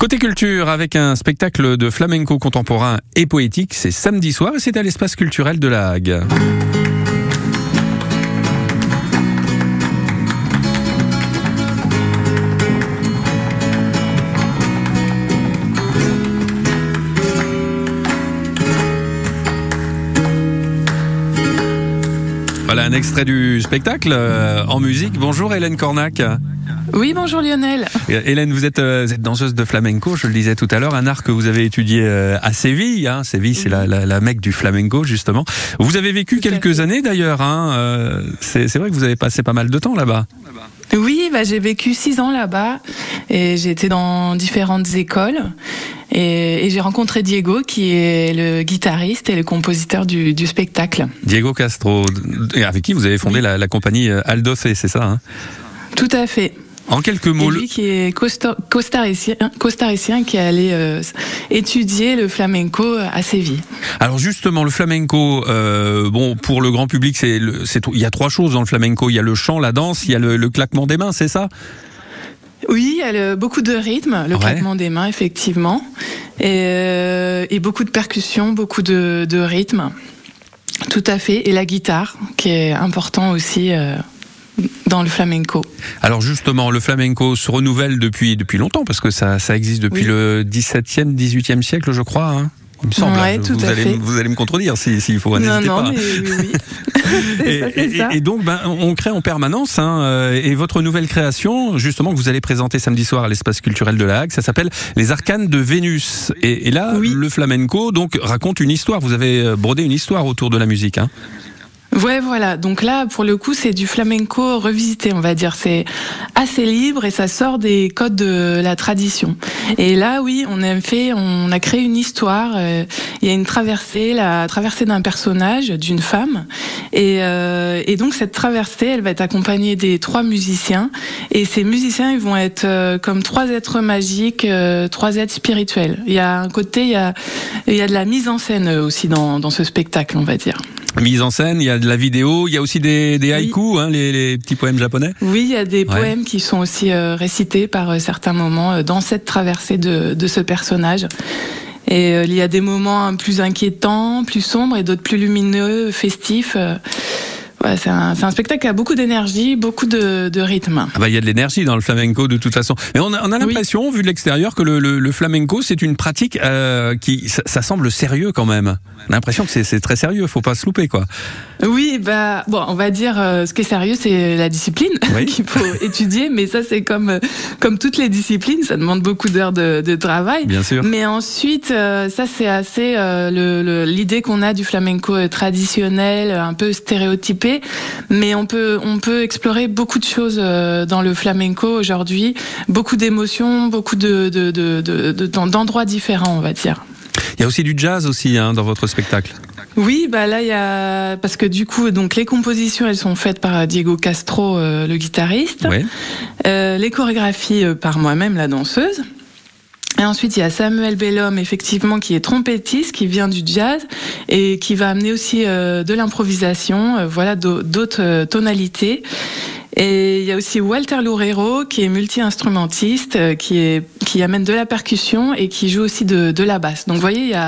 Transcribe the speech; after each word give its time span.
Côté 0.00 0.16
culture, 0.16 0.70
avec 0.70 0.96
un 0.96 1.14
spectacle 1.14 1.76
de 1.76 1.90
flamenco 1.90 2.38
contemporain 2.38 3.00
et 3.16 3.26
poétique, 3.26 3.74
c'est 3.74 3.90
samedi 3.90 4.32
soir 4.32 4.54
et 4.56 4.58
c'est 4.58 4.78
à 4.78 4.82
l'espace 4.82 5.14
culturel 5.14 5.60
de 5.60 5.68
la 5.68 5.90
Hague. 5.90 6.22
Voilà 22.70 22.84
un 22.84 22.92
extrait 22.92 23.24
du 23.24 23.60
spectacle 23.60 24.10
euh, 24.12 24.64
en 24.66 24.78
musique. 24.78 25.14
Bonjour 25.14 25.52
Hélène 25.52 25.76
Cornac. 25.76 26.22
Oui, 26.92 27.14
bonjour 27.16 27.40
Lionel. 27.40 27.88
Hélène, 28.08 28.52
vous 28.52 28.64
êtes, 28.64 28.78
euh, 28.78 29.06
vous 29.06 29.12
êtes 29.12 29.20
danseuse 29.20 29.56
de 29.56 29.64
flamenco, 29.64 30.14
je 30.14 30.28
le 30.28 30.32
disais 30.32 30.54
tout 30.54 30.68
à 30.70 30.78
l'heure, 30.78 30.94
un 30.94 31.08
art 31.08 31.24
que 31.24 31.32
vous 31.32 31.46
avez 31.46 31.64
étudié 31.64 32.02
euh, 32.04 32.38
à 32.42 32.52
Séville. 32.52 33.08
Hein. 33.08 33.24
Séville, 33.24 33.56
c'est 33.56 33.68
la, 33.68 33.88
la, 33.88 34.06
la, 34.06 34.20
mecque 34.20 34.40
du 34.40 34.52
flamenco, 34.52 35.02
justement. 35.02 35.44
Vous 35.80 35.96
avez 35.96 36.12
vécu 36.12 36.36
tout 36.36 36.42
quelques 36.42 36.78
années 36.78 37.02
d'ailleurs. 37.02 37.42
Hein. 37.42 37.72
Euh, 37.76 38.22
c'est 38.40 38.76
vrai 38.76 38.90
que 38.90 38.94
vous 38.94 39.02
avez 39.02 39.16
passé 39.16 39.42
pas 39.42 39.52
mal 39.52 39.68
de 39.68 39.78
temps 39.80 39.96
là-bas. 39.96 40.26
Oui, 40.96 41.28
bah, 41.32 41.42
j'ai 41.42 41.58
vécu 41.58 41.92
six 41.92 42.20
ans 42.20 42.30
là-bas 42.30 42.78
et 43.28 43.56
j'ai 43.56 43.70
été 43.70 43.88
dans 43.88 44.36
différentes 44.36 44.94
écoles. 44.94 45.40
Et, 46.12 46.66
et 46.66 46.70
j'ai 46.70 46.80
rencontré 46.80 47.22
Diego, 47.22 47.62
qui 47.62 47.92
est 47.92 48.34
le 48.34 48.62
guitariste 48.62 49.30
et 49.30 49.36
le 49.36 49.44
compositeur 49.44 50.06
du, 50.06 50.34
du 50.34 50.46
spectacle. 50.46 51.06
Diego 51.24 51.52
Castro, 51.54 52.04
avec 52.64 52.82
qui 52.82 52.92
vous 52.92 53.06
avez 53.06 53.18
fondé 53.18 53.36
oui. 53.36 53.42
la, 53.42 53.58
la, 53.58 53.68
compagnie 53.68 54.10
Aldoce, 54.10 54.60
c'est 54.74 54.88
ça 54.88 55.04
hein 55.04 55.20
Tout 55.96 56.08
à 56.12 56.26
fait. 56.26 56.54
En 56.88 57.02
quelques 57.02 57.28
mots. 57.28 57.52
Et 57.52 57.54
lui 57.54 57.68
qui 57.68 57.82
est 57.82 58.12
costaricien, 58.12 59.36
costaricien 59.60 60.24
qui 60.24 60.36
est 60.36 60.40
allé 60.40 60.70
euh, 60.72 61.02
étudier 61.50 62.16
le 62.16 62.26
flamenco 62.26 62.84
à 62.98 63.22
Séville. 63.22 63.60
Alors 64.00 64.18
justement, 64.18 64.64
le 64.64 64.70
flamenco, 64.70 65.44
euh, 65.46 66.10
bon, 66.10 66.34
pour 66.34 66.60
le 66.60 66.72
grand 66.72 66.88
public, 66.88 67.16
c'est, 67.16 67.36
il 67.36 67.98
y 67.98 68.04
a 68.04 68.10
trois 68.10 68.28
choses 68.28 68.54
dans 68.54 68.60
le 68.60 68.66
flamenco. 68.66 69.08
Il 69.08 69.14
y 69.14 69.20
a 69.20 69.22
le 69.22 69.36
chant, 69.36 69.60
la 69.60 69.70
danse, 69.70 70.04
il 70.04 70.10
y 70.10 70.14
a 70.16 70.18
le, 70.18 70.36
le 70.36 70.50
claquement 70.50 70.88
des 70.88 70.96
mains, 70.96 71.12
c'est 71.12 71.28
ça? 71.28 71.48
Oui, 72.70 73.02
beaucoup 73.36 73.62
de 73.62 73.74
rythme, 73.74 74.26
le 74.28 74.34
ouais. 74.34 74.40
claquement 74.40 74.76
des 74.76 74.90
mains, 74.90 75.06
effectivement, 75.06 75.82
et, 76.38 76.46
euh, 76.46 77.46
et 77.50 77.60
beaucoup 77.60 77.84
de 77.84 77.90
percussions, 77.90 78.52
beaucoup 78.52 78.82
de, 78.82 79.26
de, 79.28 79.38
rythme. 79.38 79.90
Tout 80.88 81.04
à 81.06 81.18
fait. 81.18 81.48
Et 81.48 81.52
la 81.52 81.66
guitare, 81.66 82.16
qui 82.36 82.50
est 82.50 82.72
important 82.72 83.32
aussi. 83.32 83.72
Euh, 83.72 83.96
dans 84.86 85.02
le 85.02 85.08
flamenco. 85.08 85.64
Alors 86.02 86.20
justement, 86.20 86.70
le 86.70 86.80
flamenco 86.80 87.34
se 87.34 87.50
renouvelle 87.50 87.98
depuis, 87.98 88.36
depuis 88.36 88.58
longtemps, 88.58 88.84
parce 88.84 89.00
que 89.00 89.10
ça, 89.10 89.38
ça 89.38 89.56
existe 89.56 89.80
depuis 89.80 90.02
oui. 90.02 90.08
le 90.08 90.44
17e, 90.44 91.14
18e 91.14 91.62
siècle, 91.62 91.92
je 91.92 92.02
crois. 92.02 92.28
Hein 92.28 92.50
il 92.82 92.88
me 92.88 92.92
semble. 92.92 93.18
Ouais, 93.18 93.38
tout 93.38 93.54
vous, 93.58 93.64
à 93.64 93.68
allez, 93.68 93.82
fait. 93.82 93.98
vous 94.00 94.18
allez 94.18 94.28
me 94.28 94.34
contredire 94.34 94.76
s'il 94.76 95.00
si, 95.00 95.12
si 95.12 95.18
faut, 95.18 95.38
n'hésitez 95.38 95.66
non, 95.68 95.82
pas. 95.82 95.90
Mais 95.90 95.98
oui, 95.98 96.36
oui. 96.38 96.52
et, 97.44 97.60
ça, 97.60 97.68
et, 97.74 97.96
ça. 97.96 98.08
et, 98.12 98.20
donc, 98.20 98.44
ben, 98.44 98.60
on 98.66 98.94
crée 98.94 99.10
en 99.10 99.20
permanence. 99.20 99.78
Hein, 99.78 100.30
et 100.32 100.54
votre 100.54 100.82
nouvelle 100.82 101.08
création, 101.08 101.78
justement, 101.78 102.12
que 102.12 102.16
vous 102.16 102.28
allez 102.28 102.40
présenter 102.40 102.78
samedi 102.78 103.04
soir 103.04 103.24
à 103.24 103.28
l'espace 103.28 103.60
culturel 103.60 103.96
de 103.96 104.04
la 104.04 104.20
Hague, 104.20 104.32
ça 104.32 104.42
s'appelle 104.42 104.70
Les 104.96 105.10
Arcanes 105.12 105.48
de 105.48 105.58
Vénus. 105.58 106.32
Et, 106.42 106.70
là, 106.70 106.94
oui. 106.98 107.12
le 107.14 107.28
flamenco 107.28 107.92
donc 107.92 108.18
raconte 108.22 108.60
une 108.60 108.70
histoire. 108.70 109.00
Vous 109.00 109.12
avez 109.12 109.56
brodé 109.56 109.82
une 109.82 109.92
histoire 109.92 110.26
autour 110.26 110.50
de 110.50 110.58
la 110.58 110.66
musique. 110.66 110.98
Hein. 110.98 111.10
Ouais, 111.92 112.20
voilà. 112.20 112.56
Donc 112.56 112.82
là, 112.82 113.06
pour 113.06 113.24
le 113.24 113.36
coup, 113.36 113.52
c'est 113.52 113.72
du 113.72 113.86
flamenco 113.86 114.60
revisité, 114.60 115.12
on 115.12 115.20
va 115.20 115.34
dire. 115.34 115.56
C'est 115.56 115.84
assez 116.36 116.64
libre 116.64 117.04
et 117.04 117.10
ça 117.10 117.26
sort 117.26 117.58
des 117.58 117.88
codes 117.88 118.14
de 118.14 118.60
la 118.62 118.76
tradition. 118.76 119.36
Et 119.76 119.96
là, 119.96 120.22
oui, 120.22 120.44
on 120.48 120.62
a 120.62 120.80
fait, 120.80 121.12
on 121.12 121.50
a 121.50 121.58
créé 121.58 121.80
une 121.80 121.96
histoire. 121.96 122.52
Euh, 122.56 122.84
il 123.22 123.28
y 123.28 123.30
a 123.30 123.34
une 123.34 123.44
traversée, 123.44 124.14
la 124.14 124.46
traversée 124.46 124.84
d'un 124.84 125.00
personnage, 125.00 125.70
d'une 125.70 125.98
femme. 125.98 126.46
Et, 126.92 127.18
euh, 127.22 127.82
et, 127.86 127.96
donc 127.96 128.14
cette 128.14 128.32
traversée, 128.32 128.86
elle 128.86 129.02
va 129.02 129.10
être 129.10 129.20
accompagnée 129.20 129.74
des 129.74 129.98
trois 129.98 130.22
musiciens. 130.22 130.90
Et 131.32 131.44
ces 131.44 131.64
musiciens, 131.64 132.12
ils 132.12 132.20
vont 132.20 132.36
être 132.36 132.64
euh, 132.64 132.98
comme 132.98 133.22
trois 133.24 133.48
êtres 133.48 133.80
magiques, 133.80 134.44
euh, 134.44 134.86
trois 134.86 135.16
êtres 135.16 135.34
spirituels. 135.34 136.02
Il 136.06 136.12
y 136.12 136.20
a 136.20 136.40
un 136.40 136.48
côté, 136.48 136.82
il 136.82 136.90
y 136.90 136.94
a, 136.94 137.14
il 137.66 137.74
y 137.74 137.82
a 137.82 137.88
de 137.88 137.92
la 137.92 138.04
mise 138.04 138.28
en 138.28 138.38
scène 138.38 138.68
aussi 138.68 139.08
dans, 139.08 139.40
dans 139.40 139.50
ce 139.50 139.64
spectacle, 139.64 140.16
on 140.16 140.24
va 140.24 140.36
dire 140.36 140.56
mise 141.00 141.22
en 141.22 141.30
scène, 141.30 141.60
il 141.60 141.64
y 141.64 141.70
a 141.70 141.78
de 141.78 141.88
la 141.88 141.96
vidéo, 141.96 142.48
il 142.48 142.54
y 142.54 142.56
a 142.56 142.62
aussi 142.62 142.80
des, 142.80 143.18
des 143.18 143.32
haïkus, 143.32 143.56
oui. 143.56 143.80
hein, 143.80 143.90
les, 143.90 144.12
les, 144.12 144.38
petits 144.38 144.56
poèmes 144.56 144.78
japonais. 144.78 145.12
Oui, 145.22 145.46
il 145.48 145.52
y 145.52 145.56
a 145.56 145.64
des 145.64 145.78
ouais. 145.78 145.84
poèmes 145.84 146.24
qui 146.24 146.40
sont 146.40 146.58
aussi 146.58 146.90
euh, 146.90 147.14
récités 147.14 147.68
par 147.68 147.90
euh, 147.90 147.98
certains 147.98 148.32
moments 148.32 148.72
euh, 148.72 148.82
dans 148.82 149.00
cette 149.00 149.24
traversée 149.24 149.78
de, 149.78 150.14
de 150.14 150.26
ce 150.26 150.40
personnage. 150.40 151.06
Et 151.88 152.12
il 152.22 152.32
y 152.32 152.40
a 152.40 152.46
des 152.46 152.60
moments 152.60 153.16
plus 153.16 153.40
inquiétants, 153.40 154.22
plus 154.24 154.42
sombres 154.42 154.76
et 154.76 154.84
d'autres 154.84 155.02
plus 155.02 155.16
lumineux, 155.16 155.90
festifs. 155.90 156.56
Ouais, 157.62 157.76
c'est 157.76 157.90
un, 157.90 158.14
un, 158.20 158.30
spectacle 158.30 158.62
qui 158.62 158.68
a 158.68 158.72
beaucoup 158.72 158.94
d'énergie, 158.94 159.54
beaucoup 159.54 159.84
de, 159.84 160.30
de 160.30 160.40
rythme. 160.40 160.88
Ah 160.94 160.98
bah, 160.98 161.08
il 161.08 161.14
y 161.14 161.18
a 161.18 161.20
de 161.20 161.26
l'énergie 161.26 161.64
dans 161.64 161.74
le 161.74 161.82
flamenco 161.82 162.26
de 162.26 162.38
toute 162.38 162.54
façon. 162.54 162.74
Mais 162.94 163.00
on 163.00 163.12
a, 163.12 163.20
on 163.22 163.32
a 163.32 163.38
l'impression, 163.38 163.88
oui. 163.88 163.96
vu 163.96 164.02
de 164.02 164.06
l'extérieur, 164.06 164.54
que 164.54 164.62
le, 164.62 164.78
le, 164.78 164.98
le 164.98 165.12
flamenco, 165.12 165.60
c'est 165.60 165.82
une 165.82 165.96
pratique 165.96 166.38
euh, 166.42 166.96
qui, 166.96 167.28
ça, 167.28 167.42
ça, 167.44 167.60
semble 167.60 167.90
sérieux 167.90 168.32
quand 168.32 168.46
même. 168.46 168.78
On 169.08 169.12
a 169.12 169.16
l'impression 169.16 169.44
que 169.44 169.50
c'est 169.50 169.80
très 169.80 169.96
sérieux, 169.96 170.26
faut 170.26 170.40
pas 170.40 170.54
se 170.54 170.64
louper 170.64 170.88
quoi. 170.88 171.04
Oui, 171.66 171.98
bah 172.02 172.44
bon, 172.48 172.62
on 172.68 172.74
va 172.74 172.90
dire 172.90 173.20
euh, 173.20 173.44
ce 173.44 173.52
qui 173.52 173.60
est 173.60 173.64
sérieux, 173.64 173.94
c'est 173.98 174.36
la 174.36 174.48
discipline 174.48 174.92
oui. 175.14 175.26
qu'il 175.26 175.44
faut 175.44 175.64
étudier, 175.82 176.30
mais 176.30 176.46
ça 176.46 176.62
c'est 176.62 176.82
comme 176.82 177.10
euh, 177.10 177.18
comme 177.58 177.78
toutes 177.78 177.98
les 177.98 178.08
disciplines, 178.08 178.62
ça 178.62 178.76
demande 178.76 179.02
beaucoup 179.02 179.28
d'heures 179.28 179.52
de, 179.52 179.82
de, 179.82 179.96
travail. 179.96 180.46
Bien 180.46 180.62
sûr. 180.62 180.82
Mais 180.82 181.04
ensuite, 181.04 181.70
euh, 181.70 182.08
ça 182.08 182.24
c'est 182.26 182.46
assez 182.46 182.96
l'idée 183.86 184.22
qu'on 184.22 184.42
a 184.42 184.54
du 184.54 184.64
flamenco 184.64 185.28
traditionnel, 185.28 186.30
un 186.30 186.54
peu 186.54 186.72
stéréotypé, 186.72 187.49
mais 188.08 188.34
on 188.34 188.46
peut 188.46 188.78
on 188.82 188.98
peut 188.98 189.22
explorer 189.22 189.68
beaucoup 189.68 189.98
de 189.98 190.04
choses 190.04 190.36
dans 190.36 191.02
le 191.02 191.14
flamenco 191.14 191.68
aujourd'hui, 191.68 192.34
beaucoup 192.68 192.96
d'émotions, 192.96 193.68
beaucoup 193.68 193.96
de 193.96 194.28
d'endroits 195.48 195.84
de, 195.84 195.90
de, 195.90 195.94
différents, 195.94 196.36
on 196.36 196.40
va 196.40 196.52
dire. 196.52 196.84
Il 197.36 197.40
y 197.40 197.44
a 197.44 197.46
aussi 197.46 197.62
du 197.62 197.74
jazz 197.76 198.06
aussi 198.06 198.36
hein, 198.38 198.52
dans 198.52 198.62
votre 198.62 198.86
spectacle. 198.86 199.34
Oui, 199.76 200.08
bah 200.10 200.26
là 200.26 200.42
il 200.42 200.48
y 200.48 200.52
a 200.52 201.16
parce 201.16 201.36
que 201.36 201.46
du 201.46 201.64
coup 201.64 201.90
donc 201.90 202.16
les 202.16 202.24
compositions 202.24 202.86
elles 202.86 202.96
sont 202.96 203.14
faites 203.14 203.40
par 203.40 203.66
Diego 203.66 203.96
Castro 203.96 204.58
euh, 204.58 204.86
le 204.86 204.96
guitariste, 204.96 205.66
euh, 206.46 206.76
les 206.76 206.90
chorégraphies 206.90 207.64
euh, 207.64 207.74
par 207.74 207.98
moi-même 207.98 208.36
la 208.36 208.48
danseuse. 208.48 209.02
Et 210.00 210.04
ensuite, 210.06 210.38
il 210.38 210.40
y 210.40 210.42
a 210.42 210.48
Samuel 210.48 210.96
Bellum, 210.96 211.38
effectivement, 211.38 212.00
qui 212.00 212.14
est 212.14 212.20
trompettiste, 212.20 212.92
qui 212.92 213.06
vient 213.06 213.28
du 213.28 213.42
jazz 213.44 213.86
et 214.30 214.58
qui 214.58 214.74
va 214.74 214.88
amener 214.88 215.12
aussi 215.12 215.44
euh, 215.44 215.84
de 215.84 215.92
l'improvisation, 215.92 216.96
euh, 216.96 217.06
voilà, 217.06 217.36
d'autres 217.36 218.00
euh, 218.00 218.24
tonalités. 218.24 219.02
Et 219.76 220.20
il 220.20 220.24
y 220.24 220.32
a 220.32 220.36
aussi 220.36 220.58
Walter 220.58 221.02
Loureiro, 221.02 221.66
qui 221.66 221.84
est 221.84 221.90
multi-instrumentiste, 221.90 223.36
qui, 223.36 224.22
amène 224.22 224.44
de 224.44 224.54
la 224.54 224.64
percussion 224.64 225.34
et 225.34 225.48
qui 225.48 225.68
joue 225.68 225.82
aussi 225.82 226.06
de, 226.06 226.30
de 226.30 226.44
la 226.44 226.58
basse. 226.58 226.86
Donc, 226.86 226.96
vous 226.96 227.02
voyez, 227.02 227.20
il 227.20 227.28
y 227.28 227.34
a 227.34 227.44